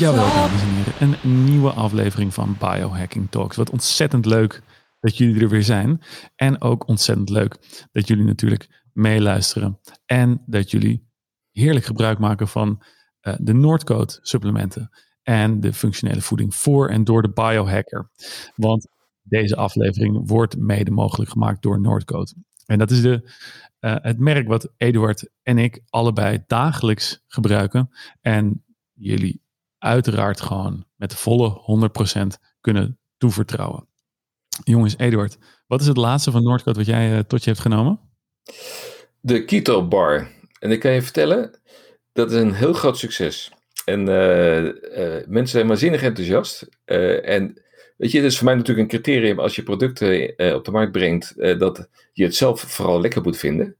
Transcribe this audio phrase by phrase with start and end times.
[0.00, 1.18] Jawel, dames en heren.
[1.22, 3.56] Een nieuwe aflevering van Biohacking Talks.
[3.56, 4.62] Wat ontzettend leuk
[5.00, 6.00] dat jullie er weer zijn.
[6.36, 7.56] En ook ontzettend leuk
[7.92, 9.80] dat jullie natuurlijk meeluisteren.
[10.06, 11.08] En dat jullie
[11.50, 12.82] heerlijk gebruik maken van
[13.22, 14.90] uh, de Noordcode supplementen.
[15.22, 18.10] En de functionele voeding voor en door de biohacker.
[18.54, 18.88] Want
[19.22, 22.34] deze aflevering wordt mede mogelijk gemaakt door Noordcode.
[22.66, 23.30] En dat is de,
[23.80, 27.90] uh, het merk wat Eduard en ik allebei dagelijks gebruiken.
[28.20, 29.48] En jullie
[29.80, 31.60] uiteraard gewoon met volle
[32.18, 32.26] 100%
[32.60, 33.88] kunnen toevertrouwen.
[34.64, 38.00] Jongens, Eduard, wat is het laatste van Noordcoat wat jij uh, tot je hebt genomen?
[39.20, 40.28] De Keto Bar.
[40.58, 41.60] En ik kan je vertellen,
[42.12, 43.52] dat is een heel groot succes.
[43.84, 44.72] En uh, uh,
[45.26, 46.68] mensen zijn waanzinnig enthousiast.
[46.84, 47.62] en
[47.96, 50.92] weet je, het is voor mij natuurlijk een criterium als je producten op de markt
[50.92, 53.76] brengt, dat je het zelf vooral lekker moet vinden.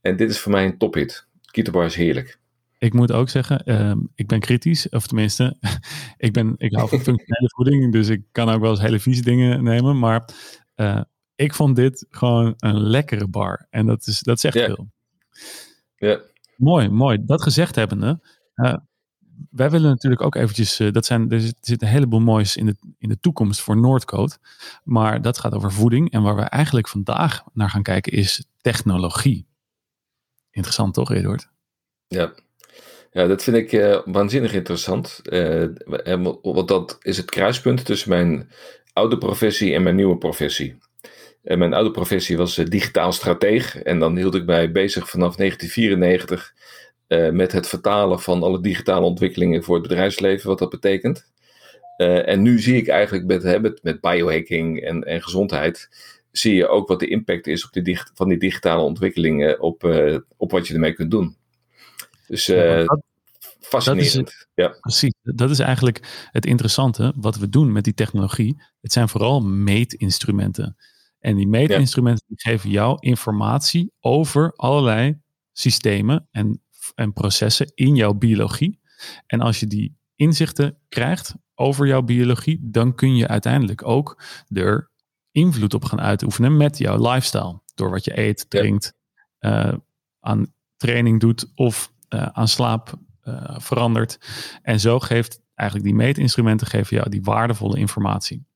[0.00, 1.26] En dit is voor mij een tophit.
[1.50, 2.38] Keto Bar is heerlijk.
[2.84, 5.56] Ik moet ook zeggen, uh, ik ben kritisch, of tenminste,
[6.16, 9.22] ik, ben, ik hou van functionele voeding, dus ik kan ook wel eens hele vieze
[9.22, 9.98] dingen nemen.
[9.98, 10.28] Maar
[10.76, 11.00] uh,
[11.34, 13.66] ik vond dit gewoon een lekkere bar.
[13.70, 14.90] En dat, is, dat zegt veel.
[15.96, 16.20] Ja.
[16.56, 17.24] Mooi, mooi.
[17.24, 18.20] Dat gezegd hebbende,
[18.54, 18.76] uh,
[19.50, 22.66] wij willen natuurlijk ook eventjes, dat zijn, er zit, er zit een heleboel moois in
[22.66, 24.38] de, in de toekomst voor Noordcoat.
[24.82, 26.10] Maar dat gaat over voeding.
[26.10, 29.46] En waar we eigenlijk vandaag naar gaan kijken is technologie.
[30.50, 31.52] Interessant toch, Eduard?
[32.06, 32.32] Ja,
[33.14, 35.20] ja, dat vind ik uh, waanzinnig interessant.
[35.24, 35.66] Uh,
[36.42, 38.50] want dat is het kruispunt tussen mijn
[38.92, 40.76] oude professie en mijn nieuwe professie.
[41.42, 43.82] En mijn oude professie was uh, digitaal strateeg.
[43.82, 46.52] En dan hield ik mij bezig vanaf 1994
[47.32, 51.32] met het vertalen van alle digitale ontwikkelingen voor het bedrijfsleven, wat dat betekent.
[51.96, 55.88] en nu zie ik eigenlijk met, met, met biohacking en, en gezondheid,
[56.30, 59.84] zie je ook wat de impact is op die van die digitale ontwikkelingen op,
[60.36, 61.36] op wat je ermee kunt doen.
[62.26, 63.02] Dus uh, dat,
[63.82, 64.14] fascinerend.
[64.14, 64.68] Dat is, ja.
[64.80, 68.62] Precies, dat is eigenlijk het interessante wat we doen met die technologie.
[68.80, 70.76] Het zijn vooral meetinstrumenten.
[71.18, 72.50] En die meetinstrumenten ja.
[72.50, 75.20] geven jou informatie over allerlei
[75.52, 76.62] systemen en,
[76.94, 78.80] en processen in jouw biologie.
[79.26, 84.90] En als je die inzichten krijgt over jouw biologie, dan kun je uiteindelijk ook er
[85.30, 87.62] invloed op gaan uitoefenen met jouw lifestyle.
[87.74, 88.94] Door wat je eet, drinkt,
[89.38, 89.72] ja.
[89.72, 89.78] uh,
[90.20, 94.18] aan training doet of uh, aan slaap uh, verandert.
[94.62, 98.46] En zo geeft eigenlijk die meetinstrumenten geven jou die waardevolle informatie.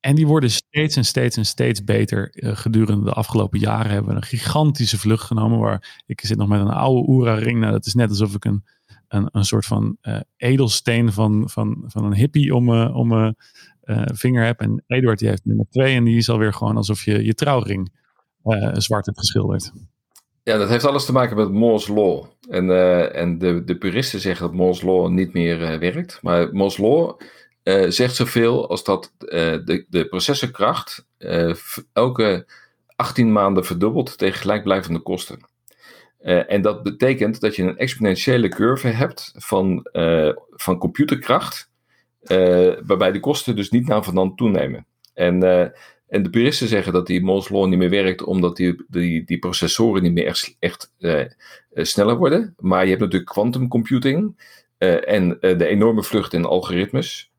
[0.00, 2.30] En die worden steeds en steeds en steeds beter.
[2.32, 5.58] Uh, gedurende de afgelopen jaren hebben we een gigantische vlucht genomen.
[5.58, 7.60] Waar ik zit nog met een oude Oura-ring.
[7.60, 8.64] Nou, dat is net alsof ik een,
[9.08, 13.30] een, een soort van uh, edelsteen van, van, van een hippie om mijn om uh,
[14.04, 14.60] vinger heb.
[14.60, 15.96] En Eduard die heeft nummer twee.
[15.96, 17.96] En die is alweer gewoon alsof je je trouwring
[18.72, 19.72] zwart hebt geschilderd.
[20.48, 22.24] Ja, dat heeft alles te maken met Moore's Law.
[22.50, 26.18] En, uh, en de, de puristen zeggen dat Moore's Law niet meer uh, werkt.
[26.22, 27.20] Maar Moore's Law
[27.64, 31.06] uh, zegt zoveel als dat de, de processorkracht
[31.92, 32.46] elke
[32.96, 35.48] 18 maanden verdubbelt tegen gelijkblijvende kosten.
[36.20, 39.88] en dat betekent dat je een exponentiële curve hebt van,
[40.50, 41.70] van computerkracht,
[42.86, 44.86] waarbij de kosten dus niet naar van dan toenemen.
[45.14, 45.38] En
[46.08, 49.38] en de puristen zeggen dat die Moore's Law niet meer werkt omdat die, die, die
[49.38, 51.24] processoren niet meer echt, echt uh,
[51.72, 52.54] sneller worden.
[52.58, 54.46] Maar je hebt natuurlijk quantum computing
[54.78, 57.32] uh, en de enorme vlucht in algoritmes,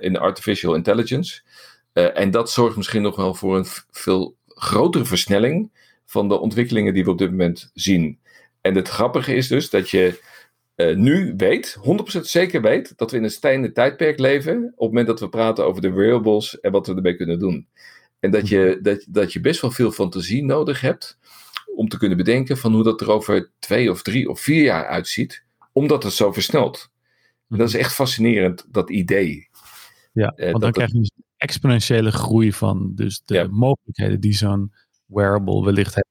[0.00, 1.42] in artificial intelligence.
[1.92, 5.70] en dat zorgt misschien nog wel voor een veel grotere versnelling
[6.04, 8.18] van de ontwikkelingen die we op dit moment zien.
[8.60, 10.22] En het grappige is dus dat je
[10.76, 11.78] nu weet,
[12.18, 14.56] 100% zeker weet, dat we in een stijgende tijdperk leven.
[14.56, 17.66] op het moment dat we praten over de wearables en wat we ermee kunnen doen.
[18.24, 21.18] En dat je, dat, dat je best wel veel fantasie nodig hebt
[21.76, 24.86] om te kunnen bedenken van hoe dat er over twee of drie of vier jaar
[24.86, 26.90] uitziet, omdat het zo versnelt.
[27.48, 29.48] En dat is echt fascinerend, dat idee.
[30.12, 33.46] Ja, want dan dat, krijg je dus exponentiële groei van dus de ja.
[33.50, 34.72] mogelijkheden die zo'n
[35.06, 36.08] wearable wellicht heeft.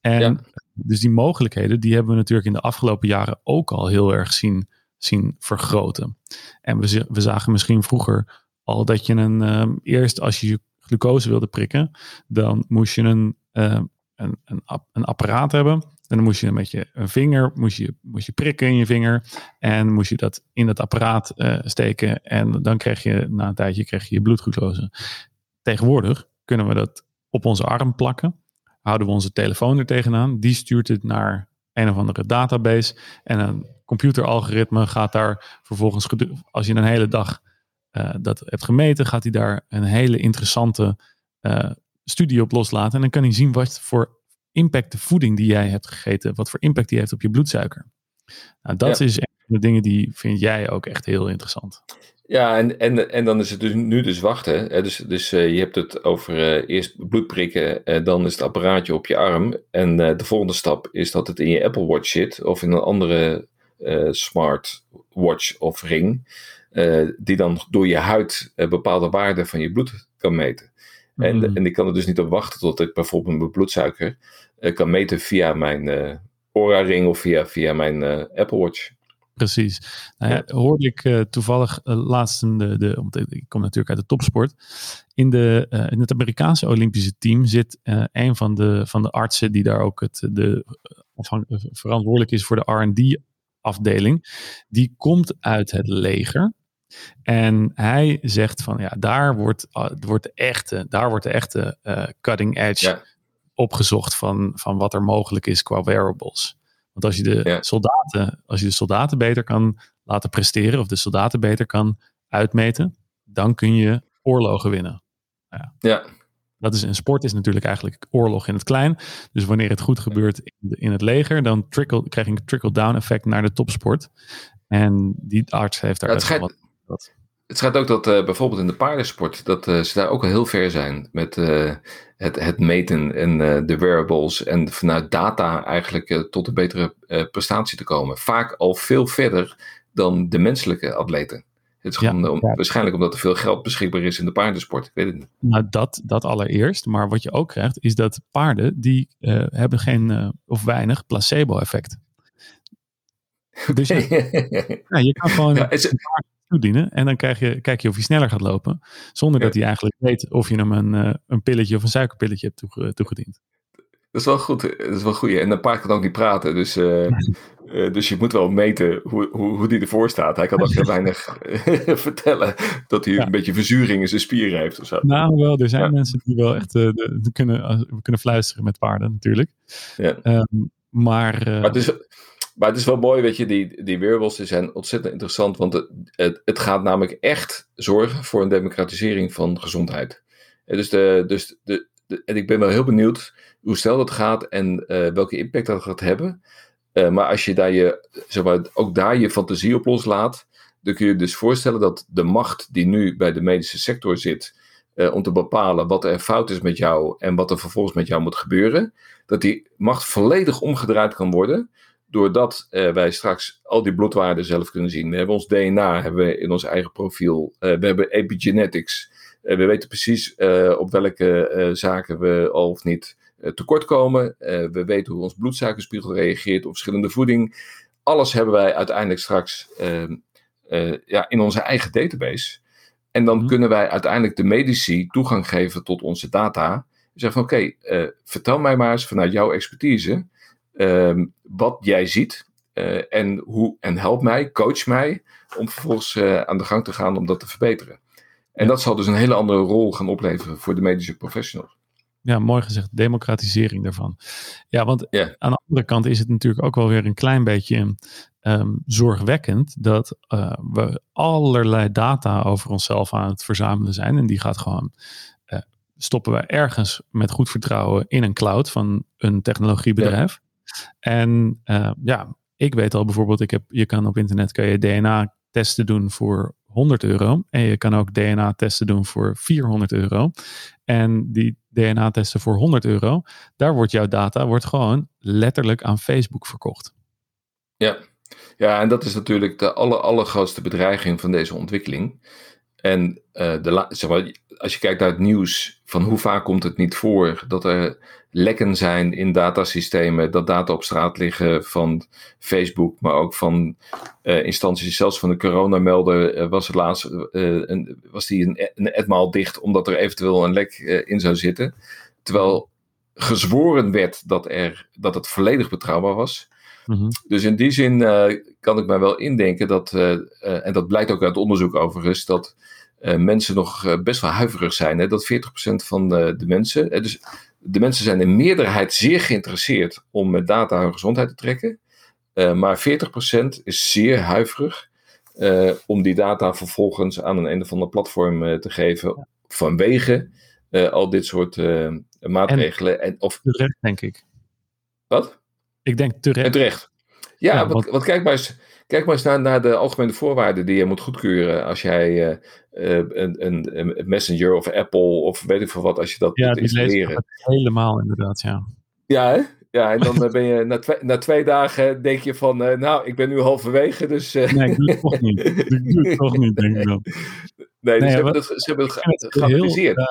[0.00, 0.40] En ja.
[0.72, 4.32] dus die mogelijkheden, die hebben we natuurlijk in de afgelopen jaren ook al heel erg
[4.32, 6.16] zien, zien vergroten.
[6.60, 10.60] En we, we zagen misschien vroeger al dat je een, um, eerst als je je
[10.90, 11.90] glucose wilde prikken,
[12.26, 13.80] dan moest je een, uh,
[14.14, 15.72] een, een, een, apparaat hebben.
[15.82, 18.86] En dan moest je met je een vinger moest je, moest je prikken in je
[18.86, 19.24] vinger.
[19.58, 22.22] En moest je dat in het apparaat uh, steken.
[22.22, 24.90] En dan kreeg je na een tijdje kreeg je, je bloedglucose.
[25.62, 28.34] Tegenwoordig kunnen we dat op onze arm plakken.
[28.82, 30.40] Houden we onze telefoon er tegenaan.
[30.40, 32.98] Die stuurt het naar een of andere database.
[33.24, 36.06] En een computeralgoritme gaat daar vervolgens,
[36.50, 37.42] als je een hele dag
[37.92, 40.96] uh, dat hebt gemeten, gaat hij daar een hele interessante
[41.40, 41.70] uh,
[42.04, 42.94] studie op loslaten.
[42.94, 44.18] En dan kan hij zien wat voor
[44.52, 47.86] impact de voeding die jij hebt gegeten, wat voor impact die heeft op je bloedsuiker.
[48.62, 49.04] Nou, dat ja.
[49.04, 51.82] is de dingen die vind jij ook echt heel interessant.
[52.26, 54.66] Ja, en, en, en dan is het dus nu dus wachten.
[54.66, 54.82] Hè?
[54.82, 58.42] Dus, dus uh, je hebt het over uh, eerst bloed prikken, uh, dan is het
[58.42, 59.56] apparaatje op je arm.
[59.70, 62.80] En de volgende stap is dat het in je Apple Watch zit of in een
[62.80, 63.48] andere
[64.10, 66.28] smart watch of ring.
[67.18, 70.72] Die dan door je huid bepaalde waarden van je bloed kan meten.
[71.14, 71.24] Mm.
[71.24, 74.18] En, en ik kan er dus niet op wachten tot ik bijvoorbeeld mijn bloedsuiker
[74.74, 75.88] kan meten via mijn
[76.52, 78.90] Aura ring of via, via mijn Apple Watch.
[79.40, 79.80] Precies.
[80.18, 83.98] Nou ja, hoorde ik uh, toevallig uh, laatst, in de, de, ik kom natuurlijk uit
[83.98, 84.54] de topsport.
[85.14, 87.78] In, de, uh, in het Amerikaanse Olympische team zit
[88.12, 90.64] een van de, van de artsen die daar ook het, de,
[91.72, 94.24] verantwoordelijk is voor de RD-afdeling.
[94.68, 96.52] Die komt uit het leger.
[97.22, 99.66] En hij zegt van ja, daar wordt,
[99.98, 101.78] wordt de echte, daar wordt de echte
[102.20, 103.02] cutting edge
[103.54, 106.58] opgezocht van, van wat er mogelijk is qua wearables.
[106.92, 110.96] Want als je de soldaten, als je de soldaten beter kan laten presteren of de
[110.96, 111.98] soldaten beter kan
[112.28, 115.02] uitmeten, dan kun je oorlogen winnen.
[115.48, 115.74] Nou ja.
[115.78, 116.04] ja.
[116.58, 118.96] Dat is een sport is natuurlijk eigenlijk oorlog in het klein.
[119.32, 122.96] Dus wanneer het goed gebeurt in, in het leger, dan trickle, krijg je een trickle-down
[122.96, 124.08] effect naar de topsport.
[124.66, 126.10] En die arts heeft daar.
[126.10, 126.54] Ja, het, wat,
[127.50, 130.28] het schijnt ook dat uh, bijvoorbeeld in de paardensport, dat uh, ze daar ook al
[130.28, 131.74] heel ver zijn met uh,
[132.16, 136.94] het, het meten en de wearables en vanuit data eigenlijk tot een betere
[137.30, 138.18] prestatie te komen.
[138.18, 139.56] Vaak al veel verder
[139.92, 141.44] dan de menselijke atleten.
[141.78, 144.86] Het is gewoon om, waarschijnlijk omdat er veel geld beschikbaar is in de paardensport.
[144.86, 145.28] Ik weet het niet.
[145.38, 146.86] Nou, dat, dat allereerst.
[146.86, 149.08] Maar wat je ook krijgt, is dat paarden die
[149.48, 151.96] hebben geen of weinig placebo-effect.
[153.74, 153.88] Dus
[154.88, 155.68] ja, je kan gewoon ja,
[156.50, 156.90] toedienen.
[156.90, 158.80] En dan krijg je, kijk je of hij sneller gaat lopen.
[159.12, 162.46] Zonder dat hij eigenlijk weet of je hem een, uh, een pilletje of een suikerpilletje
[162.46, 163.40] hebt toege, toegediend.
[164.10, 164.60] Dat is wel goed.
[164.60, 165.30] Dat is wel goed.
[165.30, 166.54] En een paard kan ook niet praten.
[166.54, 170.36] Dus, uh, uh, dus je moet wel meten hoe, hoe, hoe die ervoor staat.
[170.36, 171.38] Hij kan ook heel weinig
[172.06, 172.54] vertellen
[172.86, 173.24] dat hij ja.
[173.24, 174.80] een beetje verzuring in zijn spieren heeft.
[174.80, 174.98] Of zo.
[175.02, 175.90] Nou, wel, er zijn ja.
[175.90, 179.50] mensen die wel echt de, de, kunnen, kunnen fluisteren met paarden, natuurlijk.
[179.96, 180.16] Ja.
[180.22, 181.92] Um, maar, maar het is,
[182.60, 186.58] maar het is wel mooi, weet je, die, die zijn ontzettend interessant, want het, het,
[186.58, 190.22] gaat namelijk echt zorgen voor een democratisering van gezondheid.
[190.64, 194.10] En dus de, dus de, de, en ik ben wel heel benieuwd hoe snel dat
[194.10, 196.42] gaat en uh, welke impact dat gaat hebben.
[196.92, 200.46] Uh, maar als je daar je, zeg ook daar je fantasie op loslaat,
[200.80, 204.18] dan kun je je dus voorstellen dat de macht die nu bij de medische sector
[204.18, 204.58] zit,
[204.94, 208.06] uh, om te bepalen wat er fout is met jou en wat er vervolgens met
[208.06, 208.94] jou moet gebeuren,
[209.26, 211.70] dat die macht volledig omgedraaid kan worden
[212.10, 215.10] doordat uh, wij straks al die bloedwaarden zelf kunnen zien.
[215.10, 217.52] We hebben ons DNA hebben we in ons eigen profiel.
[217.60, 219.10] Uh, we hebben epigenetics.
[219.42, 220.34] Uh, we weten precies
[220.78, 223.16] op welke zaken we al of niet
[223.54, 224.34] tekort komen.
[224.72, 227.54] we weten hoe ons bloedsuikerspiegel reageert op verschillende voeding.
[228.02, 230.16] Alles hebben wij uiteindelijk straks ehm,
[231.04, 232.58] ja, in onze eigen database.
[233.10, 236.86] En dan mm kunnen wij uiteindelijk de medici toegang geven tot onze data.
[237.14, 240.24] Zeggen van oké, okay, vertel mij maar eens vanuit jouw expertise
[240.72, 245.22] Ehm, wat jij ziet uh, en, hoe, en help mij, coach mij
[245.58, 247.98] om vervolgens uh, aan de gang te gaan om dat te verbeteren.
[248.52, 251.78] En dat zal dus een hele andere rol gaan opleveren voor de medische professionals.
[252.20, 254.18] Ja, mooi gezegd, democratisering daarvan.
[254.68, 257.94] Ja, want aan de andere kant is het natuurlijk ook wel weer een klein beetje
[258.42, 264.18] um, zorgwekkend dat uh, we allerlei data over onszelf aan het verzamelen zijn.
[264.18, 264.92] En die gaat gewoon,
[265.96, 270.40] stoppen we ergens met goed vertrouwen in een cloud van een technologiebedrijf.
[270.98, 274.78] En uh, ja, ik weet al bijvoorbeeld, ik heb, je kan op internet kan je
[274.78, 277.42] DNA testen doen voor 100 euro.
[277.50, 280.30] En je kan ook DNA testen doen voor 400 euro.
[280.84, 283.22] En die DNA testen voor 100 euro,
[283.56, 286.94] daar wordt jouw data wordt gewoon letterlijk aan Facebook verkocht.
[287.76, 287.96] Ja,
[288.56, 292.28] ja en dat is natuurlijk de aller, allergrootste bedreiging van deze ontwikkeling.
[292.80, 296.62] En uh, de, zeg maar, als je kijkt naar het nieuws, van hoe vaak komt
[296.62, 297.98] het niet voor dat er
[298.30, 302.06] lekken zijn in datasystemen, dat data op straat liggen van
[302.38, 303.76] Facebook, maar ook van
[304.22, 307.08] uh, instanties, zelfs van de coronamelder uh, was het laatst,
[308.10, 311.74] was die een, een etmaal dicht omdat er eventueel een lek in zou zitten.
[312.22, 312.70] Terwijl
[313.14, 316.48] gezworen werd dat, er, dat het volledig betrouwbaar was.
[316.86, 317.08] Mm-hmm.
[317.28, 317.98] Dus in die zin
[318.60, 319.92] kan ik mij wel indenken dat,
[320.40, 322.56] en dat blijkt ook uit onderzoek overigens, dat
[323.16, 324.98] mensen nog best wel huiverig zijn.
[324.98, 325.06] Hè?
[325.06, 325.36] Dat 40%
[325.74, 327.20] van de, de mensen, dus
[327.58, 331.78] de mensen zijn in meerderheid zeer geïnteresseerd om met data hun gezondheid te trekken.
[332.58, 334.88] maar 40% is zeer huiverig
[335.86, 340.28] om die data vervolgens aan een een of ander platform te geven vanwege
[340.70, 341.56] al dit soort
[342.20, 343.00] maatregelen.
[343.00, 344.24] En, en, of, terecht, denk ik.
[345.06, 345.39] Wat?
[345.82, 346.46] Ik denk terecht.
[346.46, 346.90] En terecht.
[347.38, 350.66] Ja, ja want, want, kijk maar eens, kijk maar eens naar, naar de algemene voorwaarden
[350.66, 352.40] die je moet goedkeuren als jij
[352.72, 356.30] uh, een, een, een, Messenger of Apple of weet ik veel wat, als je dat
[356.34, 357.10] ja, moet installeren.
[357.10, 357.22] Ja,
[357.54, 358.66] helemaal inderdaad, ja.
[359.06, 359.40] Ja, hè?
[359.70, 363.06] Ja, en dan ben je na twee, na twee dagen denk je van, uh, nou,
[363.06, 364.34] ik ben nu halverwege, dus...
[364.34, 364.52] Uh...
[364.52, 365.38] Nee, ik doe het toch niet.
[365.44, 367.02] Ik doe het toch niet, denk ik dan.
[367.80, 369.98] Nee, dus nee, ze, hebben het, ze hebben het geanalyseerd.
[369.98, 370.04] Uh,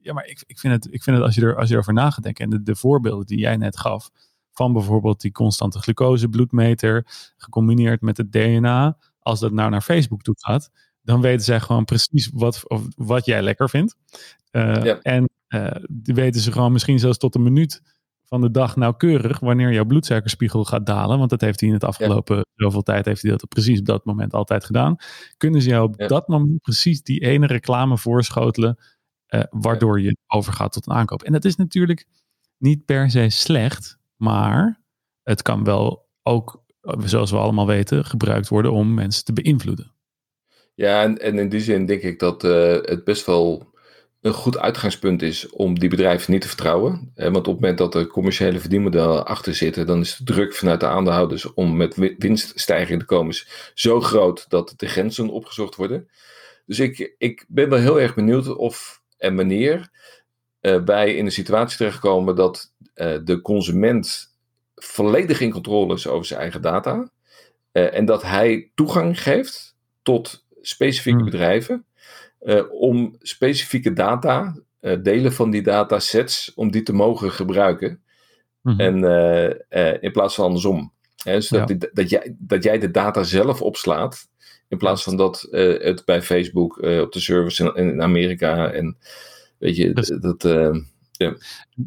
[0.00, 1.92] ja, maar ik, ik, vind het, ik vind het als je, er, als je erover
[1.92, 4.10] na gaat denken, en de, de voorbeelden die jij net gaf,
[4.52, 7.06] van bijvoorbeeld die constante glucose bloedmeter,
[7.36, 10.70] gecombineerd met het DNA, als dat nou naar Facebook toe gaat,
[11.02, 13.96] dan weten zij gewoon precies wat, of, wat jij lekker vindt.
[14.50, 15.00] Uh, ja.
[15.00, 15.70] En uh,
[16.02, 17.82] weten ze gewoon misschien zelfs tot een minuut
[18.24, 21.18] van de dag nauwkeurig wanneer jouw bloedsuikerspiegel gaat dalen.
[21.18, 24.04] Want dat heeft hij in het afgelopen zoveel tijd, heeft hij dat precies op dat
[24.04, 24.96] moment altijd gedaan.
[25.36, 28.78] Kunnen ze jou op dat moment precies die ene reclame voorschotelen,
[29.28, 31.22] uh, waardoor je overgaat tot een aankoop.
[31.22, 32.06] En dat is natuurlijk
[32.58, 34.82] niet per se slecht, maar
[35.22, 36.64] het kan wel ook,
[37.04, 39.92] zoals we allemaal weten, gebruikt worden om mensen te beïnvloeden.
[40.74, 43.70] Ja, en, in die zin denk ik dat uh, het best wel
[44.20, 47.12] een goed uitgangspunt is om die bedrijven niet te vertrouwen.
[47.14, 50.80] Want op het moment dat er commerciële verdienmodellen achter zitten, dan is de druk vanuit
[50.80, 53.34] de aandeelhouders om met winststijging te komen
[53.74, 56.08] zo groot dat de grenzen opgezocht worden.
[56.66, 59.90] Dus ik, ik ben wel heel erg benieuwd of en wanneer
[60.60, 64.34] uh, wij in een situatie terechtkomen dat uh, de consument
[64.74, 67.10] volledig in controle is over zijn eigen data.
[67.72, 71.30] Uh, en dat hij toegang geeft tot specifieke hmm.
[71.30, 71.84] bedrijven
[72.40, 74.56] uh, om specifieke data,
[75.02, 78.02] delen van die datasets, om die te mogen gebruiken.
[78.62, 78.80] -hmm.
[78.80, 78.94] En
[80.00, 80.92] in plaats van andersom.
[81.24, 81.64] Hè, dus ja.
[81.64, 84.28] dat, dat, jij, dat jij de data zelf opslaat,
[84.68, 88.96] in plaats van dat het bij Facebook op de service in, in, Amerika en
[89.58, 90.44] weet je, dus, dat.
[91.22, 91.36] Ja.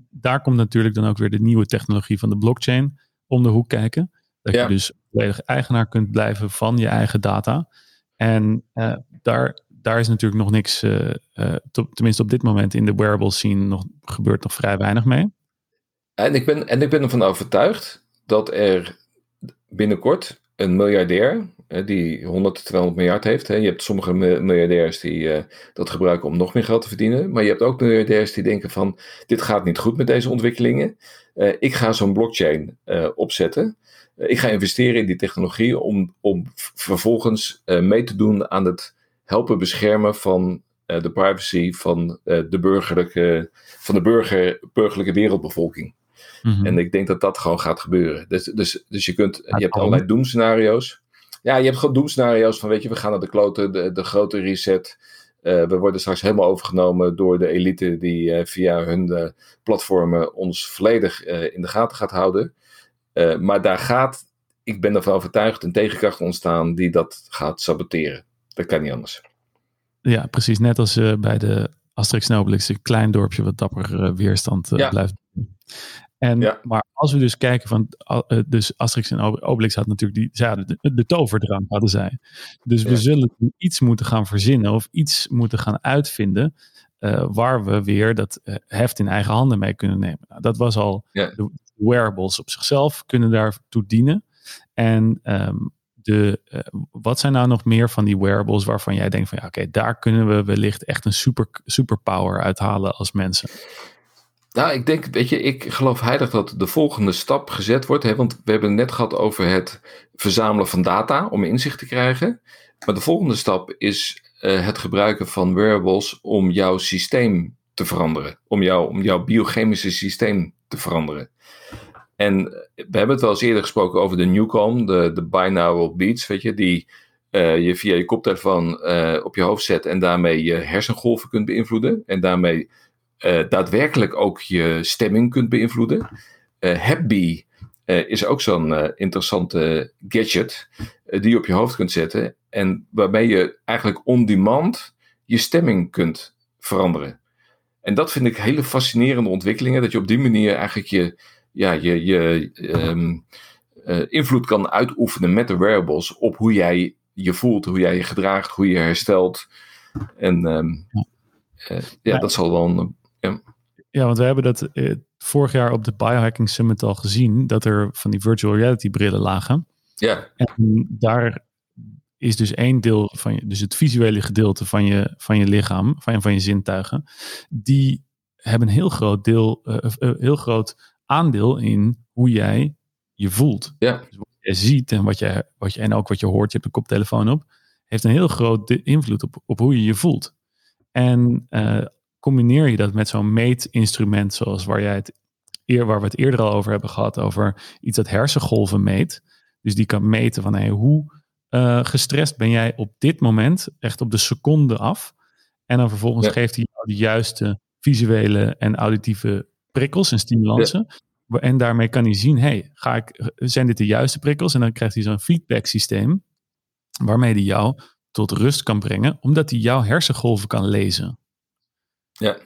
[0.09, 3.67] Daar komt natuurlijk dan ook weer de nieuwe technologie van de blockchain om de hoek
[3.67, 4.11] kijken.
[4.41, 4.61] Dat ja.
[4.61, 7.67] je dus volledig eigenaar kunt blijven van je eigen data.
[8.15, 8.63] En
[9.21, 11.55] daar daar is natuurlijk nog niks, uh, uh,
[11.93, 15.33] tenminste op dit moment in de wearable scene, nog, gebeurt nog vrij weinig mee.
[16.13, 18.97] En ik, ben, en ik ben ervan overtuigd dat er
[19.69, 21.47] binnenkort een miljardair,
[21.85, 23.47] die 100, 200 miljard heeft.
[23.47, 25.37] Je hebt sommige miljardairs die uh,
[25.73, 27.31] dat gebruiken om nog meer geld te verdienen.
[27.31, 30.97] Maar je hebt ook miljardairs die denken van, dit gaat niet goed met deze ontwikkelingen.
[31.59, 32.77] ik ga zo'n blockchain
[33.15, 33.77] opzetten.
[34.17, 36.45] ik ga investeren in die technologie om, om
[36.75, 38.95] vervolgens mee te doen aan het
[39.25, 45.93] helpen beschermen van de privacy van, de, burgerlijke, van de burger, burgerlijke wereldbevolking.
[46.41, 46.65] Mm-hmm.
[46.65, 48.25] En ik denk dat dat gewoon gaat gebeuren.
[48.27, 51.01] Dus, dus, dus je, kunt, je hebt allerlei doemscenario's.
[51.41, 54.03] Ja, je hebt gewoon doemscenario's van, weet je, we gaan naar de kloten, de, de
[54.03, 54.97] grote reset.
[55.41, 61.23] Uh, we worden straks helemaal overgenomen door de elite die via hun platformen ons volledig
[61.25, 62.53] in de gaten gaat houden.
[63.39, 64.23] maar daar gaat,
[64.63, 68.25] ik ben ervan overtuigd, een tegenkracht ontstaan die dat gaat saboteren.
[68.53, 69.21] Dat kan niet anders.
[70.01, 70.59] Ja, precies.
[70.59, 74.89] Net als bij de Asterix en Obelix, een klein dorpje wat dapper weerstand ja.
[74.89, 75.13] blijft.
[76.17, 76.59] En, ja.
[76.63, 77.87] Maar als we dus kijken van,
[78.47, 82.19] dus Asterix en Obelix had natuurlijk die, zij hadden de, de toverdrang hadden zij.
[82.63, 86.55] Dus we zullen iets moeten gaan verzinnen of iets moeten gaan uitvinden
[87.31, 90.25] waar we weer dat heft in eigen handen mee kunnen nemen.
[90.27, 94.23] Nou, dat was al, de wearables op zichzelf kunnen daartoe dienen.
[94.73, 96.59] En um, de, uh,
[96.91, 99.99] wat zijn nou nog meer van die wearables waarvan jij denkt van ja, oké, daar
[99.99, 103.49] kunnen we wellicht echt een super, superpower uithalen als mensen?
[104.55, 108.03] Nou, ik denk, weet je, ik geloof heilig dat de volgende stap gezet wordt.
[108.03, 109.81] Hè, want we hebben het net gehad over het
[110.13, 112.41] verzamelen van data om inzicht te krijgen.
[112.85, 118.39] Maar de volgende stap is uh, het gebruiken van wearables om jouw systeem te veranderen.
[118.47, 121.29] Om, jou, om jouw biochemische systeem te veranderen.
[122.15, 122.43] En
[122.75, 126.41] we hebben het wel eens eerder gesproken over de Newcom, de, de binaural beats, weet
[126.41, 126.87] je, die
[127.31, 131.45] uh, je via je koptelefoon uh, op je hoofd zet en daarmee je hersengolven kunt
[131.45, 132.03] beïnvloeden.
[132.05, 132.69] En daarmee
[133.49, 136.09] daadwerkelijk ook je stemming kunt beïnvloeden.
[136.59, 137.43] Happy
[137.85, 140.69] is ook zo'n interessante gadget
[141.05, 144.95] die je op je hoofd kunt zetten en waarmee je eigenlijk on demand
[145.25, 147.19] je stemming kunt veranderen.
[147.81, 151.19] En dat vind ik hele fascinerende ontwikkelingen, dat je op die manier eigenlijk je
[151.51, 153.25] ja, je, je um,
[153.85, 158.03] uh, invloed kan uitoefenen met de wearables op hoe jij je voelt, hoe jij je
[158.03, 159.47] gedraagt, hoe je herstelt.
[160.17, 161.07] En um, uh,
[161.67, 162.95] ja, ja, dat zal wel een.
[163.25, 163.41] Ja.
[163.89, 167.65] ja, want we hebben dat uh, vorig jaar op de Biohacking Summit al gezien, dat
[167.65, 169.67] er van die virtual reality brillen lagen.
[169.95, 170.31] Ja.
[170.35, 171.45] En daar
[172.17, 175.95] is dus één deel van je, dus het visuele gedeelte van je, van je lichaam,
[175.97, 177.03] van je, van je zintuigen,
[177.49, 178.03] die
[178.35, 179.61] hebben een heel groot deel,
[179.97, 182.75] heel groot aandeel in hoe jij
[183.13, 183.75] je voelt.
[183.79, 183.97] Ja.
[184.09, 186.65] Dus je ziet en wat je, wat je, en ook wat je hoort, je hebt
[186.65, 187.43] een koptelefoon op,
[187.85, 190.35] heeft een heel groot invloed op, op hoe je je voelt.
[190.91, 191.85] En uh,
[192.25, 195.19] combineer je dat met zo'n meetinstrument zoals waar, jij het,
[195.65, 199.21] eer, waar we het eerder al over hebben gehad, over iets dat hersengolven meet.
[199.61, 204.01] Dus die kan meten van hey, hoe uh, gestrest ben jij op dit moment, echt
[204.01, 205.13] op de seconde af.
[205.65, 210.87] En dan vervolgens geeft hij jou de juiste visuele en auditieve prikkels en stimulansen.
[211.27, 214.53] En daarmee kan hij zien, hey, ga ik, zijn dit de juiste prikkels?
[214.53, 216.23] En dan krijgt hij zo'n feedback systeem
[217.03, 217.79] waarmee hij jou
[218.11, 221.19] tot rust kan brengen, omdat hij jouw hersengolven kan lezen.
[222.17, 222.37] Ja.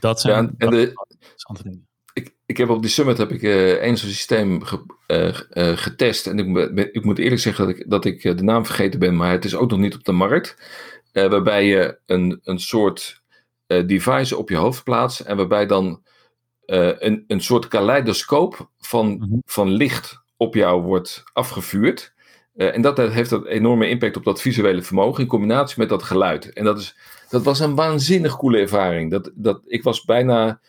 [0.00, 1.86] Dat zijn ja, en de, interessante dingen.
[2.12, 5.76] Ik, ik heb op die summit heb ik uh, een zo'n systeem ge, uh, uh,
[5.76, 6.26] getest.
[6.26, 9.30] En ik, ik, moet eerlijk zeggen dat ik, dat ik de naam vergeten ben, maar
[9.30, 10.56] het is ook nog niet op de markt.
[11.12, 13.22] waarbij je een, een soort
[13.66, 16.02] device op je hoofd plaatst en waarbij dan
[16.66, 19.42] een, een soort kaleidoscoop van, mm -hmm.
[19.44, 22.11] van licht op jou wordt afgevuurd.
[22.54, 26.02] Uh, en dat heeft een enorme impact op dat visuele vermogen in combinatie met dat
[26.02, 26.52] geluid.
[26.52, 26.96] En dat, is,
[27.28, 29.10] dat was een waanzinnig coole ervaring.
[29.10, 30.60] Dat, dat, ik was bijna,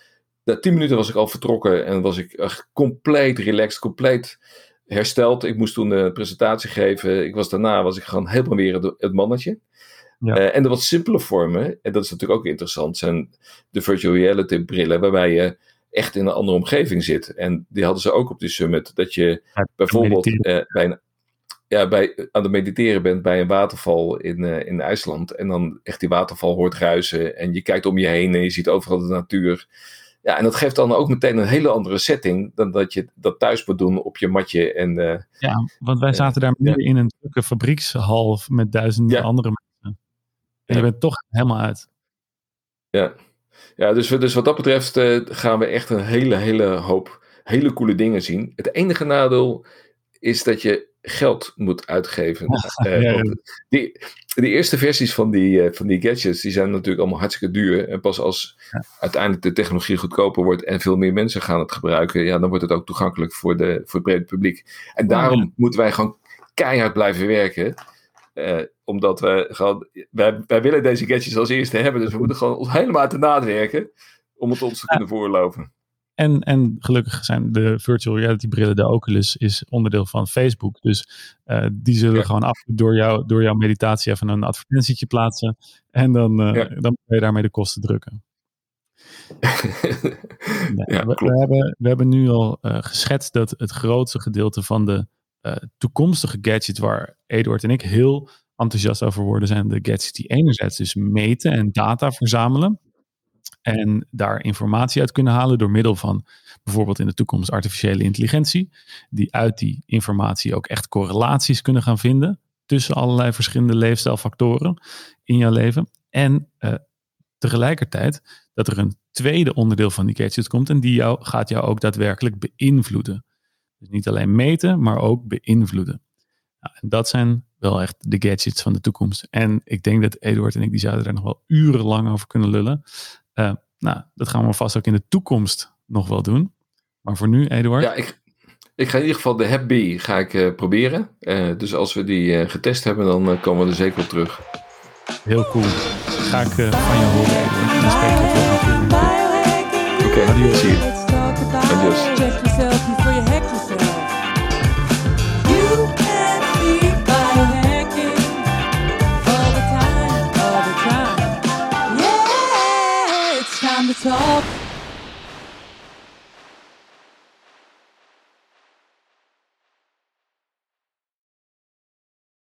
[0.44, 4.40] na tien minuten was ik al vertrokken en was ik echt compleet relaxed, compleet
[4.86, 5.44] hersteld.
[5.44, 7.26] Ik moest toen een presentatie geven.
[7.26, 9.60] Ik was daarna was ik gewoon helemaal weer het, het mannetje.
[10.20, 10.40] Ja.
[10.40, 13.30] Uh, en de wat simpele vormen, en dat is natuurlijk ook interessant, zijn
[13.70, 15.58] de virtual reality brillen, waarbij je
[15.90, 17.34] echt in een andere omgeving zit.
[17.34, 18.96] En die hadden ze ook op die summit.
[18.96, 21.00] Dat je ja, bijvoorbeeld uh, bij een
[21.74, 25.32] ja, bij, aan het mediteren bent bij een waterval in, uh, in IJsland.
[25.32, 27.38] En dan echt die waterval hoort ruisen.
[27.38, 29.68] En je kijkt om je heen en je ziet overal de natuur.
[30.22, 33.40] Ja, en dat geeft dan ook meteen een hele andere setting dan dat je dat
[33.40, 34.74] thuis moet doen op je matje.
[34.74, 39.24] En, uh, ja, want wij zaten daar midden in een drukke fabriekshal met duizenden ja.
[39.24, 40.00] andere mensen.
[40.66, 41.90] En je bent toch helemaal uit.
[42.90, 43.14] Ja,
[43.76, 47.74] ja dus, dus wat dat betreft uh, gaan we echt een hele, hele hoop hele
[47.74, 48.54] coole dingen zien.
[48.56, 49.66] Het enige nadeel
[50.20, 52.48] is dat je geld moet uitgeven.
[52.86, 53.22] Uh, ja, ja.
[53.70, 54.00] Die,
[54.36, 57.90] die eerste versies van die, uh, van die gadgets die zijn natuurlijk allemaal hartstikke duur.
[57.90, 58.58] En pas als
[59.00, 62.64] uiteindelijk de technologie goedkoper wordt en veel meer mensen gaan het gebruiken, ja, dan wordt
[62.64, 64.66] het ook toegankelijk voor, de, voor het brede publiek.
[64.94, 66.18] En daarom moeten wij gewoon
[66.54, 67.74] keihard blijven werken.
[68.34, 72.38] Uh, omdat we gewoon, wij, wij willen deze gadgets als eerste hebben, dus we moeten
[72.38, 73.92] gewoon ons helemaal te nadenken
[74.36, 75.74] om het ons te kunnen voorlopen.
[76.16, 80.82] En, en gelukkig zijn de virtual reality brillen, de Oculus, is onderdeel van Facebook.
[80.82, 81.08] Dus
[81.46, 82.24] uh, die zullen ja.
[82.24, 85.58] gewoon af door, jou, door jouw meditatie even een advertentietje plaatsen.
[85.92, 86.66] En dan, uh, ja.
[86.66, 88.24] dan kun je daarmee de kosten drukken.
[90.76, 94.64] nee, ja, we, we, hebben, we hebben nu al uh, geschetst dat het grootste gedeelte
[94.64, 95.08] van de
[95.78, 100.78] toekomstige gadgets waar Eduard en ik heel enthousiast over worden, zijn de gadgets die enerzijds
[100.78, 102.80] dus meten en data verzamelen.
[103.64, 106.26] En daar informatie uit kunnen halen door middel van
[106.64, 108.70] bijvoorbeeld in de toekomst artificiële intelligentie.
[109.10, 114.82] Die uit die informatie ook echt correlaties kunnen gaan vinden tussen allerlei verschillende leefstijlfactoren
[115.24, 115.90] in jouw leven.
[116.10, 116.74] En uh,
[117.38, 118.22] tegelijkertijd
[118.54, 121.80] dat er een tweede onderdeel van die gadget komt en die jou, gaat jou ook
[121.80, 123.26] daadwerkelijk beïnvloeden.
[123.78, 126.02] Dus niet alleen meten, maar ook beïnvloeden.
[126.60, 129.28] Nou, en dat zijn wel echt de gadgets van de toekomst.
[129.30, 132.50] En ik denk dat Eduard en ik die zouden daar nog wel urenlang over kunnen
[132.50, 132.84] lullen.
[133.36, 136.54] Uh, nou, dat gaan we vast ook in de toekomst nog wel doen.
[137.02, 137.84] Maar voor nu, Eduard.
[137.84, 138.22] Ja, ik,
[138.76, 141.10] ik ga in ieder geval de Happy ga ik uh, proberen.
[141.20, 144.42] Uh, dus als we die getest hebben, dan komen we er zeker op terug.
[145.24, 145.64] Heel cool.
[145.64, 146.66] Ga ik van
[147.00, 147.74] je horen, Eduard.
[147.76, 149.02] En dan volgende keer.
[150.06, 150.28] Oké, okay.
[151.72, 152.63] Adios.